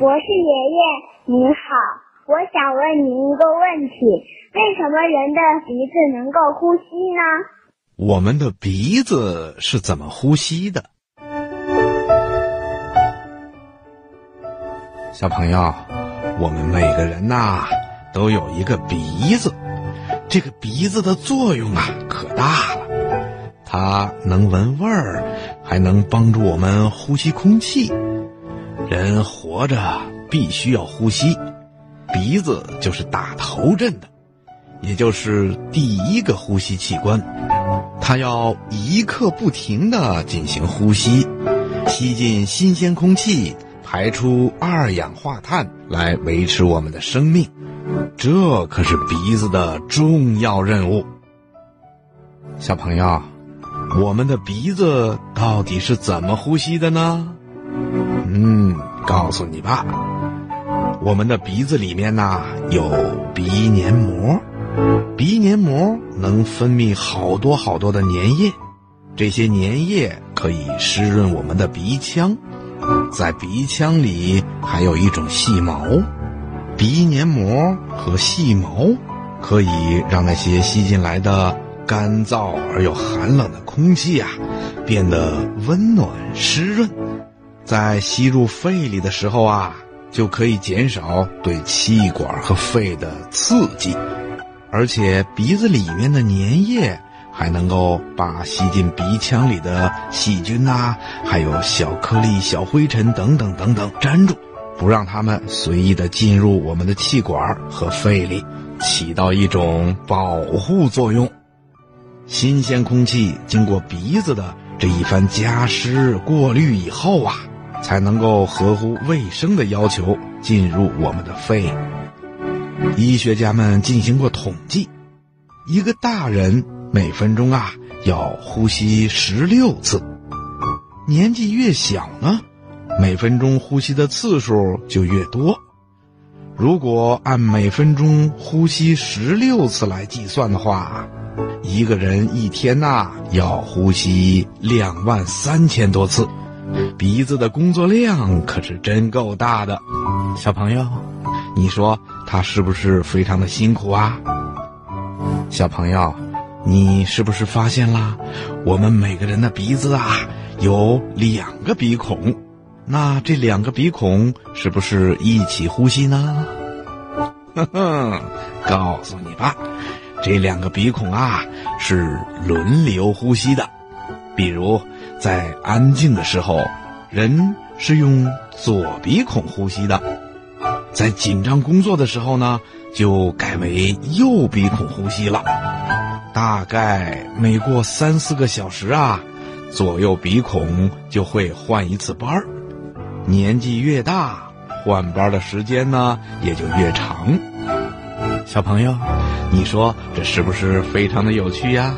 [0.00, 0.80] 博士爷爷
[1.26, 1.60] 您好，
[2.26, 3.94] 我想问您一个问题：
[4.54, 6.80] 为什么人的鼻子能够呼吸
[7.12, 7.20] 呢？
[7.96, 10.84] 我们的鼻子是怎么呼吸的？
[15.12, 15.74] 小朋友，
[16.40, 17.66] 我们每个人呐
[18.14, 19.52] 都有一个鼻子，
[20.30, 22.86] 这个鼻子的作用啊可大了，
[23.66, 25.22] 它能闻味儿，
[25.62, 27.92] 还能帮助我们呼吸空气。
[28.90, 31.38] 人活着必须要呼吸，
[32.12, 34.08] 鼻子就是打头阵的，
[34.82, 37.22] 也就是第一个呼吸器官，
[38.00, 41.24] 它要一刻不停地进行呼吸，
[41.86, 43.54] 吸进新鲜空气。
[43.84, 47.48] 排出二氧化碳来维持我们的生命，
[48.16, 51.04] 这可是鼻子的重要任务。
[52.58, 53.20] 小朋友，
[54.00, 57.34] 我们的鼻子到底是怎么呼吸的呢？
[58.42, 58.74] 嗯，
[59.06, 59.84] 告诉你吧，
[61.02, 62.40] 我们的鼻子里面呐
[62.70, 62.90] 有
[63.34, 64.40] 鼻黏膜，
[65.14, 68.50] 鼻黏膜能分泌好多好多的粘液，
[69.14, 72.34] 这些粘液可以湿润我们的鼻腔。
[73.12, 75.84] 在鼻腔里还有一种细毛，
[76.78, 78.88] 鼻黏膜和细毛
[79.42, 79.68] 可以
[80.08, 81.54] 让那些吸进来的
[81.86, 84.30] 干燥而又寒冷的空气啊
[84.86, 86.88] 变得温暖湿润，
[87.70, 89.76] 在吸入肺里的时候啊，
[90.10, 93.96] 就可以减少对气管和肺的刺激，
[94.72, 97.00] 而且鼻子里面的粘液。
[97.32, 104.34] 还能够把吸进鼻腔里的细菌呐，还有小颗粒、小灰尘等等等等粘住，
[104.76, 108.44] 不让它们随意的进入我们的气管和肺里，
[108.80, 111.30] 起到一种保护作用。
[112.26, 117.36] 新鲜空气经过鼻子的这一番加湿过滤以后啊，
[117.82, 121.72] 才能够合乎卫生的要求进入我们的肺。
[122.96, 124.88] 医学家们进行过统计，
[125.68, 126.64] 一个大人。
[126.92, 127.70] 每分钟啊，
[128.04, 130.02] 要呼吸十六次。
[131.06, 132.40] 年纪越小呢，
[132.98, 135.56] 每分钟呼吸的次数就越多。
[136.56, 141.08] 如果按每分钟呼吸十六次来计算的话，
[141.62, 146.26] 一个人一天呐要呼吸两万三千多次。
[146.96, 149.78] 鼻子的工作量可是真够大的。
[150.36, 150.86] 小朋友，
[151.56, 154.18] 你说他是不是非常的辛苦啊？
[155.48, 156.14] 小朋友。
[156.62, 158.18] 你是不是发现啦？
[158.66, 160.18] 我们每个人的鼻子啊
[160.58, 162.36] 有两个鼻孔，
[162.84, 166.46] 那这两个鼻孔是不是一起呼吸呢？
[167.54, 168.20] 哼哼，
[168.68, 169.56] 告诉你吧，
[170.22, 171.42] 这两个鼻孔啊
[171.78, 173.66] 是轮流呼吸的。
[174.36, 174.78] 比如
[175.20, 176.64] 在安静的时候，
[177.10, 178.26] 人是用
[178.56, 180.00] 左鼻孔呼吸的；
[180.94, 182.58] 在紧张工作的时候呢，
[182.94, 185.44] 就改为右鼻孔呼吸了。
[186.32, 189.20] 大概每过三四个小时啊，
[189.70, 192.46] 左右鼻孔就会换一次班儿。
[193.26, 194.50] 年纪越大，
[194.82, 197.38] 换班的时间呢也就越长。
[198.46, 198.96] 小朋友，
[199.52, 201.94] 你说这是不是非常的有趣呀？